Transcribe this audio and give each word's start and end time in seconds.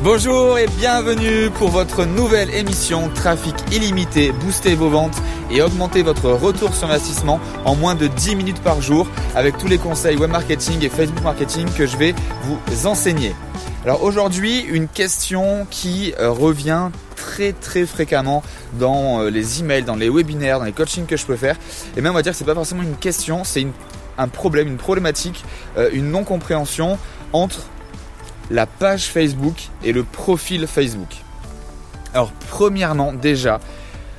Bonjour 0.00 0.56
et 0.60 0.68
bienvenue 0.78 1.50
pour 1.50 1.70
votre 1.70 2.04
nouvelle 2.04 2.54
émission 2.54 3.08
Trafic 3.08 3.56
illimité, 3.72 4.30
booster 4.30 4.76
vos 4.76 4.88
ventes 4.88 5.16
et 5.50 5.60
augmenter 5.60 6.04
votre 6.04 6.30
retour 6.30 6.72
sur 6.72 6.88
investissement 6.88 7.40
en 7.64 7.74
moins 7.74 7.96
de 7.96 8.06
10 8.06 8.36
minutes 8.36 8.62
par 8.62 8.80
jour 8.80 9.08
avec 9.34 9.58
tous 9.58 9.66
les 9.66 9.76
conseils 9.76 10.16
web 10.16 10.30
marketing 10.30 10.84
et 10.84 10.88
Facebook 10.88 11.20
marketing 11.24 11.68
que 11.76 11.84
je 11.84 11.96
vais 11.96 12.14
vous 12.44 12.86
enseigner. 12.86 13.34
Alors 13.84 14.04
aujourd'hui, 14.04 14.60
une 14.60 14.86
question 14.86 15.66
qui 15.68 16.14
euh, 16.20 16.30
revient 16.30 16.90
très 17.16 17.52
très 17.52 17.84
fréquemment 17.84 18.44
dans 18.78 19.22
euh, 19.22 19.30
les 19.30 19.58
emails, 19.58 19.82
dans 19.82 19.96
les 19.96 20.08
webinaires, 20.08 20.60
dans 20.60 20.64
les 20.64 20.72
coachings 20.72 21.06
que 21.06 21.16
je 21.16 21.26
peux 21.26 21.36
faire. 21.36 21.56
Et 21.96 22.02
même 22.02 22.12
on 22.12 22.16
va 22.16 22.22
dire 22.22 22.32
que 22.32 22.38
c'est 22.38 22.44
pas 22.44 22.54
forcément 22.54 22.84
une 22.84 22.96
question, 22.96 23.42
c'est 23.42 23.66
un 24.16 24.28
problème, 24.28 24.68
une 24.68 24.76
problématique, 24.76 25.44
euh, 25.76 25.90
une 25.92 26.12
non-compréhension 26.12 26.98
entre 27.32 27.62
la 28.50 28.66
page 28.66 29.04
Facebook 29.04 29.68
et 29.84 29.92
le 29.92 30.02
profil 30.02 30.66
Facebook. 30.66 31.16
Alors 32.14 32.32
premièrement 32.48 33.12
déjà, 33.12 33.60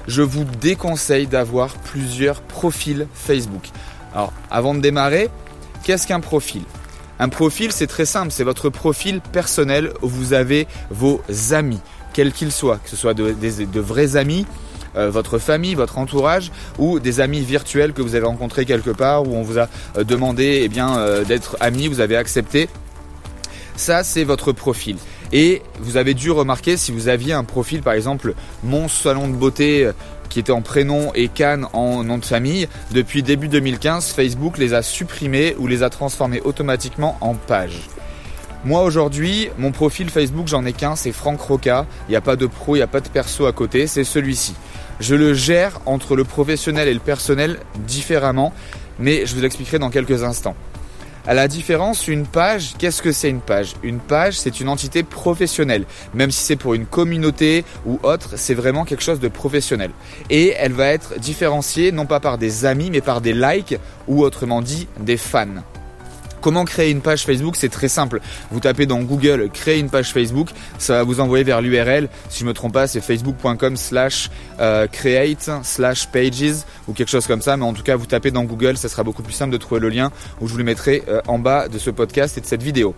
je 0.08 0.22
vous 0.22 0.44
déconseille 0.44 1.28
d'avoir 1.28 1.74
plusieurs 1.76 2.42
profils 2.42 3.08
Facebook. 3.14 3.70
Alors 4.14 4.34
avant 4.50 4.74
de 4.74 4.80
démarrer, 4.80 5.30
qu'est-ce 5.84 6.08
qu'un 6.08 6.20
profil? 6.20 6.64
Un 7.20 7.30
profil 7.30 7.72
c'est 7.72 7.88
très 7.88 8.06
simple, 8.06 8.32
c'est 8.32 8.44
votre 8.44 8.70
profil 8.70 9.22
personnel 9.22 9.92
où 10.02 10.08
vous 10.08 10.34
avez 10.34 10.68
vos 10.90 11.22
amis, 11.52 11.82
quels 12.14 12.32
qu'ils 12.32 12.52
soient, 12.52 12.78
que 12.78 12.90
ce 12.90 12.96
soit 12.96 13.14
de, 13.14 13.80
vrais 13.80 14.16
amis, 14.16 14.46
euh, 14.96 15.10
votre 15.10 15.38
famille, 15.38 15.76
votre 15.76 15.98
entourage 15.98 16.52
ou 16.78 17.00
des 17.00 17.20
amis 17.20 17.42
virtuels 17.42 17.94
que 17.94 18.02
vous 18.02 18.16
avez 18.16 18.26
rencontrés 18.26 18.66
quelque 18.66 18.90
part 18.90 19.28
où 19.28 19.36
on 19.36 19.44
vous 19.44 19.60
a 19.60 19.68
euh, 19.98 20.04
demandé 20.04 20.70
eh 20.74 20.80
euh, 20.80 21.24
d'être 21.26 21.58
amis, 21.60 21.88
vous 21.88 22.00
avez 22.00 22.16
accepté. 22.16 22.70
Ça, 23.80 24.04
c'est 24.04 24.26
votre 24.26 24.52
profil. 24.52 24.98
Et 25.32 25.62
vous 25.80 25.96
avez 25.96 26.14
dû 26.14 26.32
remarquer 26.32 26.76
si 26.76 26.92
vous 26.92 27.08
aviez 27.08 27.32
un 27.32 27.46
profil, 27.46 27.82
par 27.82 27.94
exemple, 27.94 28.34
mon 28.62 28.90
salon 28.90 29.30
de 29.30 29.34
beauté 29.34 29.86
euh, 29.86 29.94
qui 30.28 30.42
était 30.42 30.52
en 30.52 30.62
prénom 30.62 31.14
et 31.16 31.30
Cannes 31.30 31.66
en 31.72 32.04
nom 32.04 32.18
de 32.18 32.26
famille, 32.26 32.68
depuis 32.92 33.24
début 33.24 33.48
2015, 33.48 34.12
Facebook 34.12 34.58
les 34.58 34.74
a 34.74 34.82
supprimés 34.82 35.56
ou 35.60 35.68
les 35.68 35.82
a 35.82 35.90
transformés 35.90 36.42
automatiquement 36.42 37.18
en 37.22 37.36
page. 37.36 37.80
Moi 38.66 38.84
aujourd'hui, 38.84 39.48
mon 39.58 39.72
profil 39.72 40.10
Facebook, 40.10 40.50
j'en 40.50 40.66
ai 40.66 40.74
qu'un, 40.74 40.98
c'est 40.98 41.14
Franck 41.14 41.40
Roca. 41.40 41.86
Il 42.10 42.12
n'y 42.12 42.18
a 42.18 42.22
pas 42.22 42.36
de 42.36 42.48
pro, 42.48 42.76
il 42.76 42.80
n'y 42.80 42.84
a 42.84 42.88
pas 42.88 43.00
de 43.00 43.08
perso 43.08 43.46
à 43.46 43.54
côté, 43.54 43.88
c'est 43.88 44.04
celui-ci. 44.04 44.56
Je 45.00 45.16
le 45.16 45.34
gère 45.34 45.80
entre 45.86 46.18
le 46.18 46.26
professionnel 46.26 46.90
et 46.90 46.94
le 46.94 47.00
personnel 47.00 47.60
différemment, 47.88 48.52
mais 49.00 49.26
je 49.26 49.36
vous 49.36 49.46
expliquerai 49.46 49.80
dans 49.80 49.90
quelques 49.90 50.24
instants. 50.24 50.58
À 51.28 51.34
la 51.34 51.48
différence, 51.48 52.08
une 52.08 52.26
page, 52.26 52.74
qu'est-ce 52.78 53.02
que 53.02 53.12
c'est 53.12 53.30
une 53.30 53.42
page? 53.42 53.74
Une 53.84 54.00
page, 54.00 54.40
c'est 54.40 54.60
une 54.60 54.70
entité 54.70 55.04
professionnelle. 55.04 55.86
Même 56.14 56.32
si 56.32 56.44
c'est 56.44 56.56
pour 56.56 56.74
une 56.74 56.86
communauté 56.86 57.66
ou 57.86 58.00
autre, 58.04 58.38
c'est 58.38 58.54
vraiment 58.54 58.86
quelque 58.86 59.04
chose 59.04 59.20
de 59.20 59.28
professionnel. 59.28 59.92
Et 60.30 60.54
elle 60.58 60.74
va 60.74 60.88
être 60.88 61.20
différenciée 61.20 61.92
non 61.92 62.06
pas 62.06 62.20
par 62.20 62.38
des 62.38 62.66
amis, 62.66 62.90
mais 62.90 63.02
par 63.02 63.22
des 63.22 63.34
likes 63.34 63.78
ou 64.08 64.24
autrement 64.24 64.62
dit 64.62 64.88
des 65.00 65.18
fans. 65.18 65.48
Comment 66.42 66.66
créer 66.66 66.92
une 66.92 67.02
page 67.02 67.24
Facebook 67.24 67.56
C'est 67.56 67.70
très 67.70 67.90
simple. 67.90 68.22
Vous 68.52 68.60
tapez 68.60 68.86
dans 68.86 69.00
Google 69.00 69.50
créer 69.54 69.80
une 69.80 69.90
page 69.90 70.12
Facebook, 70.12 70.50
ça 70.78 70.94
va 70.98 71.04
vous 71.04 71.20
envoyer 71.20 71.44
vers 71.44 71.62
l'URL. 71.62 72.10
Si 72.30 72.40
je 72.40 72.46
me 72.46 72.54
trompe 72.54 72.74
pas, 72.74 72.88
c'est 72.88 73.02
facebook.com 73.02 73.76
slash 73.78 74.30
euh, 74.60 74.88
create 74.88 75.50
slash 75.64 76.08
pages 76.08 76.64
ou 76.88 76.94
quelque 76.94 77.10
chose 77.10 77.28
comme 77.28 77.42
ça. 77.42 77.58
Mais 77.58 77.66
en 77.66 77.74
tout 77.74 77.84
cas, 77.84 77.96
vous 77.96 78.06
tapez 78.06 78.32
dans 78.32 78.44
Google, 78.44 78.78
ça 78.78 78.90
sera 78.90 79.04
beaucoup 79.04 79.24
plus 79.24 79.34
simple 79.34 79.52
de 79.52 79.58
trouver 79.58 79.82
le 79.82 79.90
lien 79.90 80.12
où 80.42 80.48
je 80.48 80.54
vous 80.54 80.58
le 80.58 80.64
mettrai 80.64 81.04
euh, 81.08 81.22
en 81.28 81.40
bas 81.40 81.68
de 81.68 81.78
ce 81.78 81.90
podcast 81.90 82.38
et 82.38 82.42
de 82.42 82.46
cette 82.46 82.64
vidéo. 82.64 82.96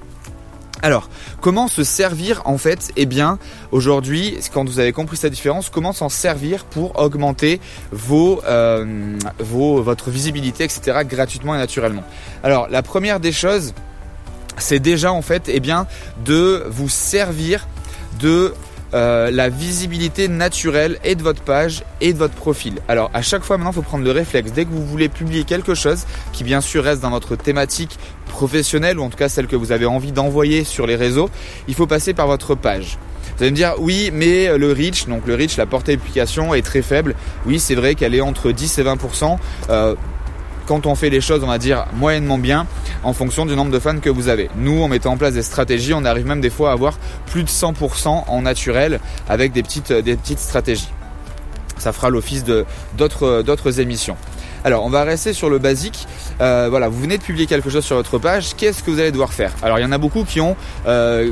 Alors, 0.81 1.09
comment 1.41 1.67
se 1.67 1.83
servir 1.83 2.41
en 2.45 2.57
fait 2.57 2.91
Eh 2.95 3.05
bien, 3.05 3.37
aujourd'hui, 3.71 4.37
quand 4.53 4.67
vous 4.67 4.79
avez 4.79 4.91
compris 4.91 5.17
cette 5.17 5.33
différence, 5.33 5.69
comment 5.69 5.93
s'en 5.93 6.09
servir 6.09 6.65
pour 6.65 6.99
augmenter 6.99 7.61
vos, 7.91 8.41
euh, 8.45 9.17
vos, 9.39 9.81
votre 9.81 10.09
visibilité, 10.09 10.63
etc. 10.63 10.99
gratuitement 11.05 11.55
et 11.55 11.59
naturellement? 11.59 12.03
Alors, 12.43 12.67
la 12.69 12.81
première 12.81 13.19
des 13.19 13.31
choses, 13.31 13.73
c'est 14.57 14.79
déjà 14.79 15.11
en 15.11 15.21
fait, 15.21 15.43
eh 15.47 15.59
bien, 15.59 15.85
de 16.25 16.65
vous 16.69 16.89
servir 16.89 17.67
de 18.19 18.53
euh, 18.93 19.31
la 19.31 19.49
visibilité 19.49 20.27
naturelle 20.27 20.97
et 21.03 21.15
de 21.15 21.23
votre 21.23 21.41
page 21.41 21.83
et 22.01 22.13
de 22.13 22.17
votre 22.17 22.33
profil. 22.33 22.79
Alors 22.87 23.09
à 23.13 23.21
chaque 23.21 23.43
fois 23.43 23.57
maintenant 23.57 23.71
il 23.71 23.75
faut 23.75 23.81
prendre 23.81 24.03
le 24.03 24.11
réflexe. 24.11 24.51
Dès 24.51 24.65
que 24.65 24.71
vous 24.71 24.85
voulez 24.85 25.09
publier 25.09 25.43
quelque 25.43 25.75
chose 25.75 26.05
qui 26.33 26.43
bien 26.43 26.61
sûr 26.61 26.83
reste 26.83 27.01
dans 27.01 27.09
votre 27.09 27.35
thématique 27.35 27.97
professionnelle 28.27 28.99
ou 28.99 29.03
en 29.03 29.09
tout 29.09 29.17
cas 29.17 29.29
celle 29.29 29.47
que 29.47 29.55
vous 29.55 29.71
avez 29.71 29.85
envie 29.85 30.11
d'envoyer 30.11 30.63
sur 30.63 30.87
les 30.87 30.95
réseaux, 30.95 31.29
il 31.67 31.73
faut 31.73 31.87
passer 31.87 32.13
par 32.13 32.27
votre 32.27 32.55
page. 32.55 32.97
Vous 33.37 33.43
allez 33.43 33.51
me 33.51 33.55
dire 33.55 33.75
oui 33.79 34.11
mais 34.13 34.57
le 34.57 34.71
reach, 34.73 35.07
donc 35.07 35.25
le 35.25 35.35
reach, 35.35 35.57
la 35.57 35.65
portée 35.65 35.95
d'application 35.95 36.53
est 36.53 36.61
très 36.61 36.81
faible. 36.81 37.15
Oui 37.45 37.59
c'est 37.59 37.75
vrai 37.75 37.95
qu'elle 37.95 38.13
est 38.13 38.21
entre 38.21 38.51
10 38.51 38.79
et 38.79 38.83
20% 38.83 39.37
quand 40.71 40.85
on 40.85 40.95
fait 40.95 41.09
les 41.09 41.19
choses, 41.19 41.43
on 41.43 41.47
va 41.47 41.57
dire, 41.57 41.85
moyennement 41.95 42.37
bien 42.37 42.65
en 43.03 43.11
fonction 43.11 43.45
du 43.45 43.57
nombre 43.57 43.71
de 43.71 43.79
fans 43.79 43.99
que 43.99 44.09
vous 44.09 44.29
avez. 44.29 44.49
Nous, 44.55 44.81
en 44.81 44.87
mettant 44.87 45.11
en 45.11 45.17
place 45.17 45.33
des 45.33 45.41
stratégies, 45.41 45.93
on 45.93 46.05
arrive 46.05 46.25
même 46.25 46.39
des 46.39 46.49
fois 46.49 46.69
à 46.69 46.71
avoir 46.71 46.97
plus 47.25 47.43
de 47.43 47.49
100% 47.49 48.07
en 48.07 48.41
naturel 48.41 49.01
avec 49.27 49.51
des 49.51 49.63
petites, 49.63 49.91
des 49.91 50.15
petites 50.15 50.39
stratégies. 50.39 50.87
Ça 51.77 51.91
fera 51.91 52.09
l'office 52.09 52.45
de 52.45 52.65
d'autres, 52.97 53.41
d'autres 53.41 53.81
émissions. 53.81 54.15
Alors, 54.63 54.85
on 54.85 54.89
va 54.89 55.03
rester 55.03 55.33
sur 55.33 55.49
le 55.49 55.59
basique. 55.59 56.07
Euh, 56.39 56.67
voilà, 56.69 56.87
vous 56.87 57.01
venez 57.01 57.17
de 57.17 57.23
publier 57.23 57.47
quelque 57.47 57.69
chose 57.69 57.83
sur 57.83 57.97
votre 57.97 58.17
page. 58.17 58.55
Qu'est-ce 58.55 58.81
que 58.81 58.91
vous 58.91 58.99
allez 59.01 59.11
devoir 59.11 59.33
faire? 59.33 59.51
Alors, 59.61 59.77
il 59.77 59.81
y 59.81 59.85
en 59.85 59.91
a 59.91 59.97
beaucoup 59.97 60.23
qui 60.23 60.39
ont 60.39 60.55
euh, 60.87 61.31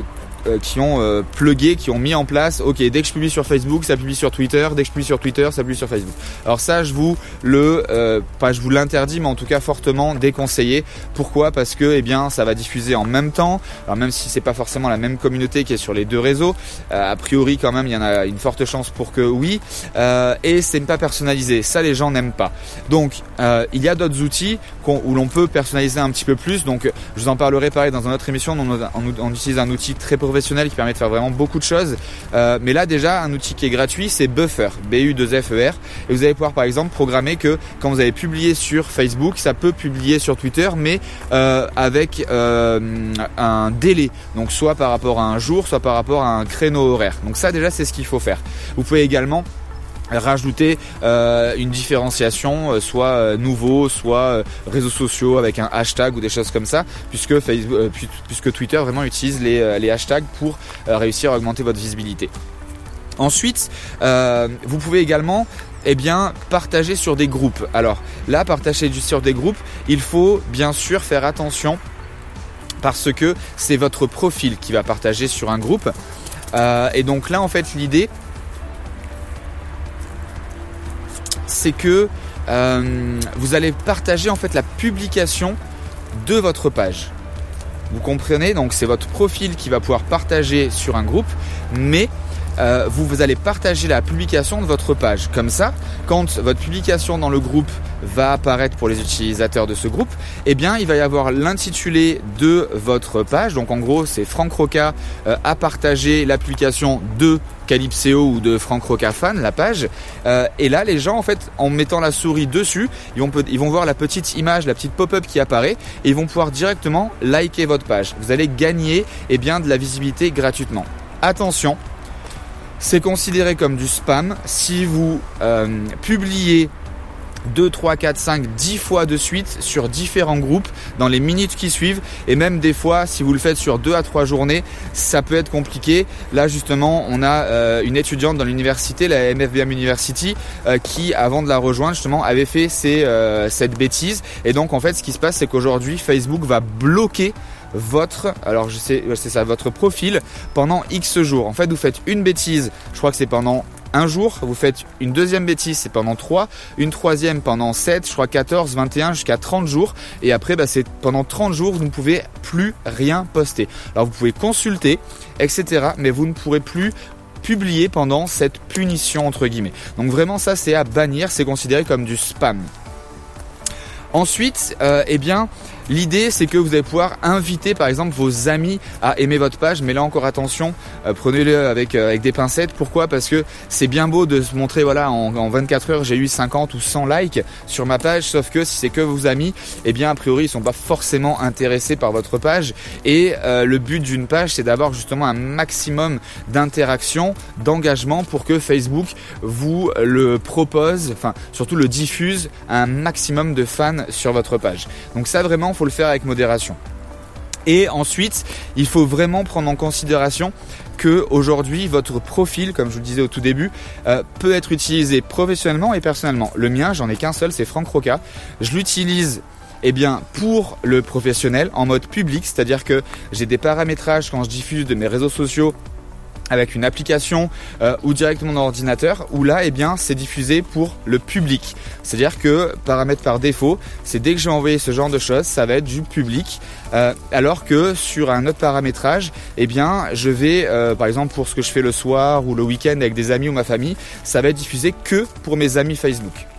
qui 0.62 0.80
ont 0.80 1.00
euh, 1.00 1.22
plugué, 1.22 1.76
qui 1.76 1.90
ont 1.90 1.98
mis 1.98 2.14
en 2.14 2.24
place, 2.24 2.60
ok, 2.60 2.78
dès 2.78 3.02
que 3.02 3.08
je 3.08 3.12
publie 3.12 3.30
sur 3.30 3.46
Facebook, 3.46 3.84
ça 3.84 3.96
publie 3.96 4.14
sur 4.14 4.30
Twitter, 4.30 4.68
dès 4.74 4.82
que 4.82 4.88
je 4.88 4.92
publie 4.92 5.04
sur 5.04 5.18
Twitter, 5.18 5.48
ça 5.52 5.62
publie 5.62 5.76
sur 5.76 5.88
Facebook. 5.88 6.14
Alors 6.44 6.60
ça, 6.60 6.84
je 6.84 6.92
vous 6.92 7.16
le, 7.42 7.84
euh, 7.90 8.20
pas 8.38 8.52
je 8.52 8.60
vous 8.60 8.70
l'interdis, 8.70 9.20
mais 9.20 9.26
en 9.26 9.34
tout 9.34 9.46
cas 9.46 9.60
fortement 9.60 10.14
déconseillé. 10.14 10.84
Pourquoi? 11.14 11.52
Parce 11.52 11.74
que, 11.74 11.94
eh 11.94 12.02
bien, 12.02 12.30
ça 12.30 12.44
va 12.44 12.54
diffuser 12.54 12.94
en 12.94 13.04
même 13.04 13.32
temps. 13.32 13.60
Alors 13.86 13.96
même 13.96 14.10
si 14.10 14.28
c'est 14.28 14.40
pas 14.40 14.54
forcément 14.54 14.88
la 14.88 14.96
même 14.96 15.16
communauté 15.16 15.64
qui 15.64 15.74
est 15.74 15.78
sur 15.78 15.94
les 15.94 16.04
deux 16.04 16.20
réseaux, 16.20 16.54
a 16.90 17.14
priori 17.16 17.58
quand 17.58 17.72
même, 17.72 17.86
il 17.86 17.92
y 17.92 17.96
en 17.96 18.02
a 18.02 18.24
une 18.26 18.38
forte 18.38 18.64
chance 18.64 18.90
pour 18.90 19.12
que 19.12 19.20
oui. 19.20 19.60
et 20.42 20.62
c'est 20.62 20.80
pas 20.80 20.98
personnalisé. 20.98 21.62
Ça, 21.62 21.82
les 21.82 21.94
gens 21.94 22.10
n'aiment 22.10 22.32
pas. 22.32 22.52
Donc, 22.88 23.20
il 23.72 23.82
y 23.82 23.88
a 23.88 23.94
d'autres 23.94 24.20
outils 24.22 24.58
où 24.86 25.14
l'on 25.14 25.28
peut 25.28 25.46
personnaliser 25.46 26.00
un 26.00 26.10
petit 26.10 26.24
peu 26.24 26.36
plus. 26.36 26.64
Donc, 26.64 26.90
je 27.16 27.22
vous 27.22 27.28
en 27.28 27.36
parlerai 27.36 27.70
pareil 27.70 27.92
dans 27.92 28.02
une 28.02 28.12
autre 28.12 28.28
émission. 28.28 28.56
On, 28.58 29.14
on 29.18 29.30
utilise 29.32 29.58
un 29.58 29.70
outil 29.70 29.94
très 29.94 30.16
professionnel 30.30 30.68
qui 30.70 30.76
permet 30.76 30.92
de 30.92 30.98
faire 30.98 31.08
vraiment 31.08 31.30
beaucoup 31.30 31.58
de 31.58 31.64
choses. 31.64 31.96
Euh, 32.34 32.58
mais 32.62 32.72
là 32.72 32.86
déjà 32.86 33.22
un 33.22 33.32
outil 33.32 33.54
qui 33.54 33.66
est 33.66 33.70
gratuit 33.70 34.08
c'est 34.08 34.28
Buffer, 34.28 34.68
B-U-2-F-E-R. 34.90 35.74
Et 36.08 36.14
vous 36.14 36.22
allez 36.22 36.34
pouvoir 36.34 36.52
par 36.52 36.64
exemple 36.64 36.94
programmer 36.94 37.36
que 37.36 37.58
quand 37.80 37.90
vous 37.90 38.00
avez 38.00 38.12
publié 38.12 38.54
sur 38.54 38.86
Facebook, 38.86 39.38
ça 39.38 39.54
peut 39.54 39.72
publier 39.72 40.18
sur 40.18 40.36
Twitter, 40.36 40.68
mais 40.76 41.00
euh, 41.32 41.66
avec 41.74 42.26
euh, 42.30 42.80
un 43.36 43.70
délai. 43.70 44.10
Donc 44.36 44.52
soit 44.52 44.74
par 44.74 44.90
rapport 44.90 45.18
à 45.18 45.24
un 45.24 45.38
jour, 45.38 45.66
soit 45.66 45.80
par 45.80 45.94
rapport 45.94 46.22
à 46.22 46.36
un 46.36 46.44
créneau 46.44 46.94
horaire. 46.94 47.16
Donc 47.24 47.36
ça 47.36 47.50
déjà 47.50 47.70
c'est 47.70 47.84
ce 47.84 47.92
qu'il 47.92 48.06
faut 48.06 48.20
faire. 48.20 48.38
Vous 48.76 48.84
pouvez 48.84 49.02
également 49.02 49.44
rajouter 50.18 50.78
euh, 51.02 51.54
une 51.56 51.70
différenciation, 51.70 52.72
euh, 52.72 52.80
soit 52.80 53.06
euh, 53.06 53.36
nouveau, 53.36 53.88
soit 53.88 54.42
réseaux 54.70 54.90
sociaux 54.90 55.38
avec 55.38 55.58
un 55.58 55.68
hashtag 55.72 56.16
ou 56.16 56.20
des 56.20 56.28
choses 56.28 56.50
comme 56.50 56.66
ça, 56.66 56.84
puisque 57.10 57.38
Facebook, 57.40 57.90
puisque 58.26 58.52
Twitter 58.52 58.78
vraiment 58.78 59.04
utilise 59.04 59.40
les, 59.40 59.90
hashtags 59.90 60.24
pour 60.38 60.58
réussir 60.86 61.32
à 61.32 61.36
augmenter 61.36 61.62
votre 61.62 61.78
visibilité. 61.78 62.30
Ensuite, 63.18 63.70
vous 64.00 64.78
pouvez 64.78 65.00
également 65.00 65.46
eh 65.84 65.94
bien, 65.94 66.32
partager 66.48 66.94
sur 66.94 67.16
des 67.16 67.28
groupes. 67.28 67.66
Alors 67.74 68.02
là, 68.28 68.44
partager 68.44 68.90
sur 68.92 69.20
des 69.20 69.34
groupes, 69.34 69.56
il 69.88 70.00
faut 70.00 70.40
bien 70.52 70.72
sûr 70.72 71.02
faire 71.02 71.24
attention 71.24 71.78
parce 72.82 73.12
que 73.12 73.34
c'est 73.56 73.76
votre 73.76 74.06
profil 74.06 74.56
qui 74.58 74.72
va 74.72 74.82
partager 74.82 75.26
sur 75.26 75.50
un 75.50 75.58
groupe. 75.58 75.90
et 76.94 77.02
donc 77.02 77.30
là, 77.30 77.42
en 77.42 77.48
fait, 77.48 77.74
l'idée, 77.74 78.08
c'est 81.60 81.72
que 81.72 82.08
euh, 82.48 83.20
vous 83.36 83.54
allez 83.54 83.72
partager 83.72 84.30
en 84.30 84.36
fait 84.36 84.54
la 84.54 84.62
publication 84.62 85.56
de 86.26 86.36
votre 86.36 86.70
page. 86.70 87.10
Vous 87.92 88.00
comprenez? 88.00 88.54
Donc 88.54 88.72
c'est 88.72 88.86
votre 88.86 89.08
profil 89.08 89.56
qui 89.56 89.68
va 89.68 89.78
pouvoir 89.78 90.00
partager 90.02 90.70
sur 90.70 90.96
un 90.96 91.02
groupe, 91.02 91.26
mais 91.76 92.08
euh, 92.58 92.86
vous, 92.88 93.06
vous 93.06 93.22
allez 93.22 93.36
partager 93.36 93.88
la 93.88 94.02
publication 94.02 94.60
de 94.60 94.66
votre 94.66 94.94
page. 94.94 95.28
Comme 95.32 95.50
ça, 95.50 95.72
quand 96.06 96.38
votre 96.38 96.60
publication 96.60 97.18
dans 97.18 97.30
le 97.30 97.40
groupe 97.40 97.70
va 98.02 98.32
apparaître 98.32 98.76
pour 98.76 98.88
les 98.88 99.00
utilisateurs 99.00 99.66
de 99.66 99.74
ce 99.74 99.88
groupe, 99.88 100.08
eh 100.46 100.54
bien, 100.54 100.78
il 100.78 100.86
va 100.86 100.96
y 100.96 101.00
avoir 101.00 101.32
l'intitulé 101.32 102.20
de 102.38 102.68
votre 102.74 103.22
page. 103.22 103.54
Donc, 103.54 103.70
en 103.70 103.78
gros, 103.78 104.06
c'est 104.06 104.24
Franck 104.24 104.52
Roca 104.52 104.94
euh, 105.26 105.36
a 105.44 105.54
partagé 105.54 106.24
l'application 106.24 107.00
de 107.18 107.38
Calypseo 107.66 108.26
ou 108.26 108.40
de 108.40 108.58
Franck 108.58 108.82
Roca 108.82 109.12
fan, 109.12 109.40
la 109.40 109.52
page. 109.52 109.88
Euh, 110.26 110.48
et 110.58 110.68
là, 110.68 110.82
les 110.82 110.98
gens, 110.98 111.16
en 111.16 111.22
fait, 111.22 111.38
en 111.56 111.70
mettant 111.70 112.00
la 112.00 112.10
souris 112.10 112.48
dessus, 112.48 112.88
ils 113.14 113.22
vont, 113.22 113.30
ils 113.48 113.60
vont 113.60 113.70
voir 113.70 113.86
la 113.86 113.94
petite 113.94 114.36
image, 114.36 114.66
la 114.66 114.74
petite 114.74 114.92
pop-up 114.92 115.24
qui 115.26 115.38
apparaît 115.38 115.76
et 116.04 116.08
ils 116.08 116.14
vont 116.14 116.26
pouvoir 116.26 116.50
directement 116.50 117.10
liker 117.22 117.66
votre 117.66 117.84
page. 117.84 118.14
Vous 118.20 118.32
allez 118.32 118.48
gagner, 118.48 119.04
eh 119.28 119.38
bien, 119.38 119.60
de 119.60 119.68
la 119.68 119.76
visibilité 119.76 120.30
gratuitement. 120.32 120.84
attention, 121.22 121.76
c'est 122.80 123.00
considéré 123.00 123.54
comme 123.54 123.76
du 123.76 123.86
spam. 123.86 124.34
Si 124.46 124.84
vous 124.84 125.20
euh, 125.42 125.68
publiez 126.02 126.70
2, 127.54 127.70
3, 127.70 127.96
4, 127.96 128.18
5, 128.18 128.46
10 128.54 128.78
fois 128.78 129.06
de 129.06 129.16
suite 129.16 129.58
sur 129.60 129.88
différents 129.88 130.38
groupes 130.38 130.68
dans 130.98 131.08
les 131.08 131.20
minutes 131.20 131.56
qui 131.56 131.70
suivent 131.70 132.00
et 132.28 132.36
même 132.36 132.58
des 132.58 132.74
fois 132.74 133.06
si 133.06 133.22
vous 133.22 133.32
le 133.32 133.38
faites 133.38 133.56
sur 133.56 133.78
2 133.78 133.94
à 133.94 134.02
3 134.02 134.26
journées 134.26 134.62
ça 134.92 135.22
peut 135.22 135.36
être 135.36 135.50
compliqué. 135.50 136.06
Là 136.32 136.48
justement 136.48 137.06
on 137.08 137.22
a 137.22 137.44
euh, 137.44 137.82
une 137.82 137.96
étudiante 137.96 138.36
dans 138.36 138.44
l'université 138.44 139.08
la 139.08 139.34
MFBM 139.34 139.70
University 139.70 140.34
euh, 140.66 140.76
qui 140.78 141.14
avant 141.14 141.42
de 141.42 141.48
la 141.48 141.56
rejoindre 141.56 141.94
justement 141.94 142.22
avait 142.22 142.44
fait 142.44 142.68
cette 142.68 143.78
bêtise. 143.78 144.22
Et 144.44 144.52
donc 144.52 144.72
en 144.72 144.80
fait 144.80 144.94
ce 144.94 145.02
qui 145.02 145.12
se 145.12 145.18
passe 145.18 145.36
c'est 145.36 145.46
qu'aujourd'hui 145.46 145.96
Facebook 145.96 146.44
va 146.44 146.60
bloquer 146.60 147.32
votre, 147.74 148.34
alors 148.44 148.68
je 148.68 148.78
sais, 148.78 149.04
c'est 149.14 149.30
ça, 149.30 149.44
votre 149.44 149.70
profil 149.70 150.20
pendant 150.54 150.82
X 150.90 151.20
jours. 151.22 151.46
En 151.46 151.52
fait, 151.52 151.70
vous 151.70 151.76
faites 151.76 152.00
une 152.06 152.22
bêtise, 152.22 152.70
je 152.92 152.98
crois 152.98 153.10
que 153.10 153.16
c'est 153.16 153.26
pendant 153.26 153.64
un 153.92 154.06
jour, 154.06 154.38
vous 154.42 154.54
faites 154.54 154.84
une 155.00 155.12
deuxième 155.12 155.46
bêtise, 155.46 155.78
c'est 155.78 155.88
pendant 155.90 156.14
3, 156.14 156.48
une 156.78 156.90
troisième 156.90 157.40
pendant 157.40 157.72
7, 157.72 158.06
je 158.06 158.12
crois 158.12 158.28
14, 158.28 158.74
21, 158.76 159.12
jusqu'à 159.14 159.36
30 159.36 159.66
jours. 159.66 159.94
Et 160.22 160.32
après, 160.32 160.56
bah, 160.56 160.66
c'est 160.66 160.86
pendant 161.02 161.24
30 161.24 161.52
jours, 161.52 161.72
vous 161.72 161.84
ne 161.84 161.90
pouvez 161.90 162.22
plus 162.42 162.74
rien 162.86 163.26
poster. 163.32 163.68
Alors 163.94 164.06
vous 164.06 164.12
pouvez 164.12 164.32
consulter, 164.32 164.98
etc. 165.40 165.90
Mais 165.96 166.10
vous 166.10 166.26
ne 166.26 166.32
pourrez 166.32 166.60
plus 166.60 166.92
publier 167.42 167.88
pendant 167.88 168.26
cette 168.26 168.58
punition 168.58 169.26
entre 169.26 169.46
guillemets. 169.46 169.72
Donc 169.96 170.10
vraiment 170.10 170.36
ça 170.36 170.56
c'est 170.56 170.74
à 170.74 170.84
bannir, 170.84 171.30
c'est 171.30 171.46
considéré 171.46 171.84
comme 171.84 172.04
du 172.04 172.18
spam. 172.18 172.60
Ensuite, 174.12 174.76
euh, 174.80 175.04
eh 175.06 175.18
bien, 175.18 175.48
L'idée, 175.90 176.30
c'est 176.30 176.46
que 176.46 176.56
vous 176.56 176.68
allez 176.68 176.84
pouvoir 176.84 177.16
inviter 177.20 177.74
par 177.74 177.88
exemple 177.88 178.14
vos 178.14 178.48
amis 178.48 178.78
à 179.02 179.18
aimer 179.18 179.38
votre 179.38 179.58
page, 179.58 179.82
mais 179.82 179.92
là 179.92 180.04
encore 180.04 180.24
attention, 180.24 180.72
euh, 181.04 181.14
prenez-le 181.14 181.66
avec, 181.66 181.96
euh, 181.96 182.06
avec 182.06 182.20
des 182.20 182.30
pincettes. 182.30 182.72
Pourquoi? 182.74 183.08
Parce 183.08 183.28
que 183.28 183.44
c'est 183.68 183.88
bien 183.88 184.06
beau 184.06 184.24
de 184.24 184.40
se 184.40 184.54
montrer, 184.54 184.84
voilà, 184.84 185.10
en, 185.10 185.34
en 185.34 185.48
24 185.48 185.90
heures, 185.90 186.04
j'ai 186.04 186.14
eu 186.14 186.28
50 186.28 186.74
ou 186.74 186.80
100 186.80 187.06
likes 187.06 187.40
sur 187.66 187.86
ma 187.86 187.98
page, 187.98 188.22
sauf 188.22 188.50
que 188.50 188.62
si 188.62 188.76
c'est 188.76 188.90
que 188.90 189.00
vos 189.00 189.26
amis, 189.26 189.52
eh 189.84 189.92
bien 189.92 190.10
a 190.10 190.14
priori 190.14 190.44
ils 190.44 190.48
sont 190.48 190.60
pas 190.60 190.72
forcément 190.72 191.40
intéressés 191.40 191.96
par 191.96 192.12
votre 192.12 192.38
page. 192.38 192.72
Et 193.04 193.34
euh, 193.42 193.64
le 193.64 193.78
but 193.78 193.98
d'une 193.98 194.28
page, 194.28 194.54
c'est 194.54 194.62
d'avoir 194.62 194.92
justement 194.92 195.26
un 195.26 195.34
maximum 195.34 196.20
d'interaction, 196.46 197.34
d'engagement 197.64 198.22
pour 198.22 198.44
que 198.44 198.60
Facebook 198.60 199.08
vous 199.42 199.90
le 200.00 200.38
propose, 200.38 201.10
enfin 201.10 201.34
surtout 201.50 201.74
le 201.74 201.88
diffuse 201.88 202.48
à 202.68 202.84
un 202.84 202.86
maximum 202.86 203.54
de 203.54 203.64
fans 203.64 204.04
sur 204.08 204.32
votre 204.32 204.56
page. 204.56 204.86
Donc 205.16 205.26
ça 205.26 205.42
vraiment 205.42 205.74
faut 205.80 205.86
le 205.86 205.90
faire 205.90 206.08
avec 206.08 206.26
modération. 206.26 206.76
Et 207.66 207.88
ensuite, 207.88 208.44
il 208.76 208.86
faut 208.86 209.06
vraiment 209.06 209.44
prendre 209.44 209.70
en 209.70 209.76
considération 209.76 210.52
que 210.98 211.24
aujourd'hui 211.30 211.88
votre 211.88 212.20
profil, 212.20 212.74
comme 212.74 212.88
je 212.88 212.92
vous 212.92 212.98
le 212.98 213.04
disais 213.04 213.22
au 213.22 213.28
tout 213.28 213.40
début, 213.40 213.70
euh, 214.06 214.22
peut 214.40 214.52
être 214.52 214.72
utilisé 214.72 215.22
professionnellement 215.22 215.94
et 215.94 216.02
personnellement. 216.02 216.50
Le 216.54 216.68
mien, 216.68 216.92
j'en 216.92 217.08
ai 217.08 217.16
qu'un 217.16 217.32
seul, 217.32 217.50
c'est 217.50 217.64
Franck 217.64 217.88
Roca. 217.88 218.20
Je 218.60 218.72
l'utilise 218.72 219.40
eh 219.82 219.92
bien, 219.92 220.20
pour 220.34 220.76
le 220.82 221.00
professionnel 221.00 221.70
en 221.72 221.86
mode 221.86 222.06
public, 222.06 222.44
c'est-à-dire 222.44 222.84
que 222.84 223.02
j'ai 223.32 223.46
des 223.46 223.56
paramétrages 223.56 224.30
quand 224.30 224.44
je 224.44 224.50
diffuse 224.50 224.84
de 224.84 224.94
mes 224.94 225.06
réseaux 225.06 225.30
sociaux 225.30 225.72
avec 226.50 226.74
une 226.74 226.84
application 226.84 227.48
euh, 227.80 227.96
ou 228.02 228.12
directement 228.12 228.52
dans 228.52 228.62
l'ordinateur 228.62 229.26
où 229.30 229.44
là 229.44 229.64
eh 229.64 229.70
bien 229.70 229.96
c'est 229.96 230.14
diffusé 230.14 230.62
pour 230.62 230.96
le 231.04 231.18
public. 231.18 231.76
C'est-à-dire 232.02 232.38
que 232.38 232.74
paramètre 232.84 233.22
par 233.22 233.38
défaut, 233.38 233.78
c'est 234.04 234.20
dès 234.20 234.34
que 234.34 234.40
j'ai 234.40 234.50
envoyé 234.50 234.78
ce 234.78 234.90
genre 234.90 235.10
de 235.10 235.18
choses, 235.18 235.46
ça 235.46 235.66
va 235.66 235.74
être 235.74 235.84
du 235.84 236.02
public. 236.02 236.60
Euh, 236.92 237.14
alors 237.32 237.64
que 237.64 237.94
sur 237.94 238.30
un 238.30 238.46
autre 238.46 238.58
paramétrage, 238.58 239.32
eh 239.56 239.66
bien 239.66 240.06
je 240.12 240.30
vais 240.30 240.66
euh, 240.66 240.94
par 240.94 241.06
exemple 241.06 241.34
pour 241.34 241.48
ce 241.48 241.54
que 241.54 241.62
je 241.62 241.70
fais 241.70 241.82
le 241.82 241.92
soir 241.92 242.46
ou 242.46 242.54
le 242.54 242.62
week-end 242.62 242.96
avec 242.96 243.14
des 243.14 243.30
amis 243.30 243.48
ou 243.48 243.52
ma 243.52 243.64
famille, 243.64 243.96
ça 244.24 244.42
va 244.42 244.48
être 244.48 244.56
diffusé 244.56 244.92
que 245.04 245.26
pour 245.42 245.56
mes 245.56 245.76
amis 245.76 245.96
Facebook. 245.96 246.49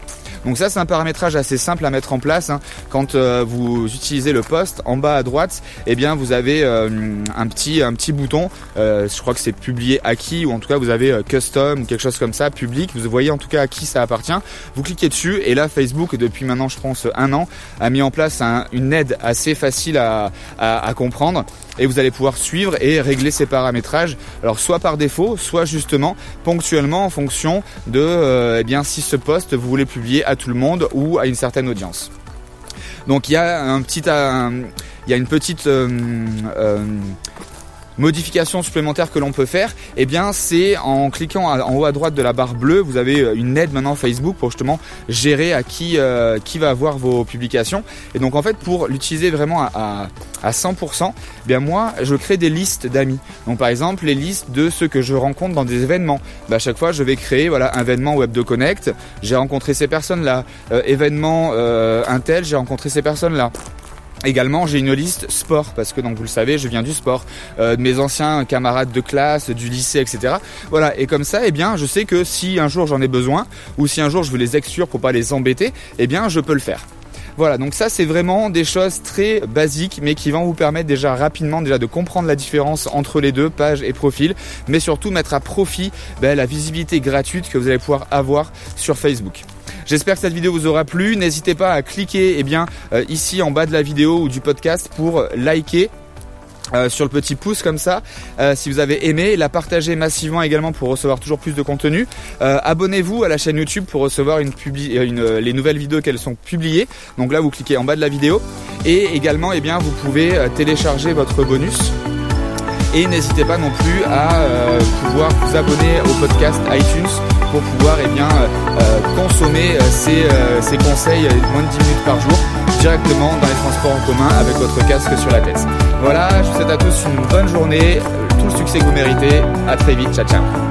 Donc 0.45 0.57
ça 0.57 0.69
c'est 0.69 0.79
un 0.79 0.85
paramétrage 0.85 1.35
assez 1.35 1.57
simple 1.57 1.85
à 1.85 1.89
mettre 1.89 2.13
en 2.13 2.19
place. 2.19 2.49
Hein. 2.49 2.59
Quand 2.89 3.15
euh, 3.15 3.45
vous 3.47 3.85
utilisez 3.85 4.33
le 4.33 4.41
poste, 4.41 4.81
en 4.85 4.97
bas 4.97 5.15
à 5.15 5.23
droite, 5.23 5.61
eh 5.85 5.95
bien 5.95 6.15
vous 6.15 6.31
avez 6.31 6.63
euh, 6.63 6.89
un 7.35 7.47
petit 7.47 7.81
un 7.81 7.93
petit 7.93 8.11
bouton. 8.11 8.49
Euh, 8.77 9.07
je 9.07 9.21
crois 9.21 9.33
que 9.33 9.39
c'est 9.39 9.51
publié 9.51 9.99
à 10.03 10.15
qui 10.15 10.45
ou 10.45 10.51
en 10.51 10.59
tout 10.59 10.67
cas 10.67 10.77
vous 10.77 10.89
avez 10.89 11.21
custom 11.27 11.81
ou 11.81 11.85
quelque 11.85 12.01
chose 12.01 12.17
comme 12.17 12.33
ça, 12.33 12.49
public. 12.49 12.91
Vous 12.95 13.09
voyez 13.09 13.31
en 13.31 13.37
tout 13.37 13.47
cas 13.47 13.61
à 13.61 13.67
qui 13.67 13.85
ça 13.85 14.01
appartient. 14.01 14.31
Vous 14.75 14.83
cliquez 14.83 15.09
dessus 15.09 15.41
et 15.45 15.55
là 15.55 15.69
Facebook 15.69 16.15
depuis 16.15 16.45
maintenant 16.45 16.69
je 16.69 16.79
pense 16.79 17.07
un 17.15 17.33
an 17.33 17.47
a 17.79 17.89
mis 17.89 18.01
en 18.01 18.11
place 18.11 18.41
une 18.71 18.93
aide 18.93 19.17
assez 19.21 19.55
facile 19.55 19.97
à, 19.97 20.31
à 20.57 20.93
comprendre 20.93 21.45
et 21.79 21.85
vous 21.85 21.99
allez 21.99 22.11
pouvoir 22.11 22.37
suivre 22.37 22.75
et 22.81 23.01
régler 23.01 23.31
ces 23.31 23.45
paramétrages. 23.45 24.17
Alors 24.43 24.59
soit 24.59 24.79
par 24.79 24.97
défaut, 24.97 25.37
soit 25.37 25.65
justement 25.65 26.15
ponctuellement 26.43 27.05
en 27.05 27.09
fonction 27.09 27.63
de 27.87 28.57
eh 28.59 28.63
bien 28.63 28.83
si 28.83 29.01
ce 29.01 29.15
poste 29.15 29.53
vous 29.53 29.69
voulez 29.69 29.85
publier 29.85 30.25
à 30.25 30.35
tout 30.35 30.49
le 30.49 30.55
monde 30.55 30.87
ou 30.93 31.19
à 31.19 31.27
une 31.27 31.35
certaine 31.35 31.67
audience. 31.67 32.11
Donc 33.07 33.29
il 33.29 33.33
y 33.33 33.35
a 33.35 33.63
un 33.63 33.81
petit, 33.81 34.01
il 34.05 35.09
y 35.09 35.13
a 35.13 35.17
une 35.17 35.27
petite 35.27 35.67
euh, 35.67 35.89
euh, 36.57 36.85
modification 37.97 38.63
supplémentaire 38.63 39.11
que 39.11 39.19
l'on 39.19 39.31
peut 39.31 39.45
faire, 39.45 39.73
eh 39.97 40.05
bien 40.05 40.33
c'est 40.33 40.77
en 40.77 41.09
cliquant 41.09 41.45
en 41.45 41.75
haut 41.75 41.85
à 41.85 41.91
droite 41.91 42.13
de 42.13 42.21
la 42.21 42.33
barre 42.33 42.55
bleue, 42.55 42.79
vous 42.79 42.97
avez 42.97 43.21
euh, 43.21 43.35
une 43.35 43.57
aide 43.57 43.73
maintenant 43.73 43.95
Facebook 43.95 44.35
pour 44.37 44.51
justement 44.51 44.79
gérer 45.09 45.53
à 45.53 45.63
qui 45.63 45.97
euh, 45.97 46.39
qui 46.43 46.57
va 46.57 46.69
avoir 46.69 46.97
vos 46.97 47.23
publications. 47.23 47.83
Et 48.15 48.19
donc 48.19 48.35
en 48.35 48.41
fait 48.41 48.57
pour 48.57 48.87
l'utiliser 48.87 49.29
vraiment 49.29 49.61
à, 49.61 50.07
à, 50.43 50.51
100%, 50.51 51.11
eh 51.13 51.47
bien 51.47 51.59
moi 51.59 51.93
je 52.01 52.15
crée 52.15 52.37
des 52.37 52.49
listes 52.49 52.87
d'amis. 52.87 53.19
Donc 53.47 53.57
par 53.57 53.67
exemple 53.67 54.05
les 54.05 54.15
listes 54.15 54.51
de 54.51 54.69
ceux 54.69 54.87
que 54.87 55.01
je 55.01 55.15
rencontre 55.15 55.55
dans 55.55 55.65
des 55.65 55.83
événements. 55.83 56.19
Bah, 56.49 56.57
à 56.57 56.59
chaque 56.59 56.77
fois 56.77 56.91
je 56.91 57.03
vais 57.03 57.15
créer 57.15 57.49
voilà 57.49 57.77
un 57.77 57.81
événement 57.81 58.15
web 58.15 58.31
de 58.31 58.41
connect, 58.41 58.91
j'ai 59.21 59.35
rencontré 59.35 59.73
ces 59.73 59.87
personnes 59.87 60.23
là, 60.23 60.45
euh, 60.71 60.81
événement 60.85 61.51
Intel, 62.07 62.45
j'ai 62.45 62.55
rencontré 62.55 62.89
ces 62.89 63.01
personnes 63.01 63.33
là. 63.33 63.51
Également, 64.23 64.67
j'ai 64.67 64.79
une 64.79 64.93
liste 64.93 65.31
sport 65.31 65.73
parce 65.75 65.93
que 65.93 66.01
donc 66.01 66.15
vous 66.15 66.23
le 66.23 66.29
savez, 66.29 66.59
je 66.59 66.67
viens 66.67 66.83
du 66.83 66.93
sport, 66.93 67.25
euh, 67.59 67.75
de 67.75 67.81
mes 67.81 67.97
anciens 67.97 68.45
camarades 68.45 68.91
de 68.91 69.01
classe, 69.01 69.49
du 69.49 69.67
lycée, 69.67 69.99
etc. 69.99 70.35
Voilà, 70.69 70.97
et 70.97 71.07
comme 71.07 71.23
ça, 71.23 71.41
eh 71.45 71.51
bien, 71.51 71.75
je 71.75 71.87
sais 71.87 72.05
que 72.05 72.23
si 72.23 72.59
un 72.59 72.67
jour 72.67 72.85
j'en 72.85 73.01
ai 73.01 73.07
besoin 73.07 73.47
ou 73.79 73.87
si 73.87 73.99
un 73.99 74.09
jour 74.09 74.23
je 74.23 74.31
veux 74.31 74.37
les 74.37 74.55
exclure 74.55 74.87
pour 74.87 74.99
pas 74.99 75.11
les 75.11 75.33
embêter, 75.33 75.73
eh 75.97 76.05
bien, 76.05 76.29
je 76.29 76.39
peux 76.39 76.53
le 76.53 76.59
faire. 76.59 76.85
Voilà, 77.37 77.57
donc 77.57 77.73
ça 77.73 77.89
c'est 77.89 78.05
vraiment 78.05 78.49
des 78.49 78.65
choses 78.65 79.01
très 79.01 79.39
basiques 79.41 79.99
mais 80.03 80.15
qui 80.15 80.31
vont 80.31 80.43
vous 80.43 80.53
permettre 80.53 80.87
déjà 80.87 81.15
rapidement 81.15 81.61
déjà 81.61 81.77
de 81.77 81.85
comprendre 81.85 82.27
la 82.27 82.35
différence 82.35 82.87
entre 82.87 83.21
les 83.21 83.31
deux, 83.31 83.49
page 83.49 83.81
et 83.81 83.93
profil, 83.93 84.35
mais 84.67 84.79
surtout 84.79 85.11
mettre 85.11 85.33
à 85.33 85.39
profit 85.39 85.91
ben, 86.21 86.35
la 86.35 86.45
visibilité 86.45 86.99
gratuite 86.99 87.49
que 87.49 87.57
vous 87.57 87.67
allez 87.67 87.79
pouvoir 87.79 88.05
avoir 88.11 88.51
sur 88.75 88.97
Facebook. 88.97 89.43
J'espère 89.85 90.15
que 90.15 90.21
cette 90.21 90.33
vidéo 90.33 90.51
vous 90.51 90.67
aura 90.67 90.85
plu. 90.85 91.15
N'hésitez 91.15 91.55
pas 91.55 91.73
à 91.73 91.81
cliquer 91.81 92.35
eh 92.37 92.43
bien, 92.43 92.65
euh, 92.93 93.03
ici 93.09 93.41
en 93.41 93.51
bas 93.51 93.65
de 93.65 93.73
la 93.73 93.81
vidéo 93.81 94.19
ou 94.19 94.29
du 94.29 94.41
podcast 94.41 94.89
pour 94.95 95.25
liker 95.35 95.89
euh, 96.73 96.87
sur 96.87 97.03
le 97.03 97.09
petit 97.09 97.35
pouce 97.35 97.63
comme 97.63 97.77
ça 97.77 98.01
euh, 98.39 98.55
si 98.55 98.69
vous 98.69 98.79
avez 98.79 99.07
aimé. 99.07 99.35
La 99.35 99.49
partager 99.49 99.95
massivement 99.95 100.41
également 100.41 100.71
pour 100.71 100.89
recevoir 100.89 101.19
toujours 101.19 101.39
plus 101.39 101.53
de 101.53 101.61
contenu. 101.61 102.07
Abonnez-vous 102.39 103.23
à 103.23 103.27
la 103.27 103.37
chaîne 103.37 103.57
YouTube 103.57 103.85
pour 103.85 104.01
recevoir 104.01 104.39
les 104.39 105.53
nouvelles 105.53 105.77
vidéos 105.77 106.01
qu'elles 106.01 106.19
sont 106.19 106.35
publiées. 106.35 106.87
Donc 107.17 107.33
là 107.33 107.39
vous 107.39 107.49
cliquez 107.49 107.77
en 107.77 107.83
bas 107.83 107.95
de 107.95 108.01
la 108.01 108.09
vidéo. 108.09 108.41
Et 108.85 109.15
également 109.15 109.53
eh 109.53 109.61
bien 109.61 109.79
vous 109.79 109.91
pouvez 110.03 110.31
télécharger 110.55 111.13
votre 111.13 111.43
bonus 111.43 111.91
et 112.93 113.07
n'hésitez 113.07 113.45
pas 113.45 113.57
non 113.57 113.71
plus 113.71 114.03
à 114.05 114.29
pouvoir 115.03 115.29
vous 115.41 115.55
abonner 115.55 116.01
au 116.01 116.13
podcast 116.19 116.59
iTunes 116.71 117.09
pour 117.51 117.61
pouvoir 117.61 117.97
eh 118.03 118.07
bien, 118.07 118.27
euh, 118.27 118.47
euh, 118.79 119.21
consommer 119.21 119.75
euh, 119.75 119.81
ces, 119.91 120.25
ces 120.61 120.77
conseils 120.77 121.27
moins 121.53 121.63
de 121.63 121.67
10 121.67 121.77
minutes 121.79 122.05
par 122.05 122.19
jour 122.19 122.37
directement 122.79 123.33
dans 123.41 123.47
les 123.47 123.53
transports 123.53 123.91
en 123.91 124.05
commun 124.07 124.29
avec 124.39 124.55
votre 124.55 124.87
casque 124.87 125.17
sur 125.17 125.29
la 125.31 125.41
tête. 125.41 125.59
Voilà, 126.01 126.29
je 126.41 126.49
vous 126.49 126.55
souhaite 126.55 126.69
à 126.71 126.77
tous 126.77 127.05
une 127.05 127.25
bonne 127.27 127.47
journée, 127.47 127.99
tout 128.39 128.45
le 128.45 128.57
succès 128.57 128.79
que 128.79 128.85
vous 128.85 128.91
méritez. 128.93 129.41
À 129.67 129.75
très 129.75 129.95
vite, 129.95 130.13
ciao 130.13 130.25
ciao. 130.25 130.70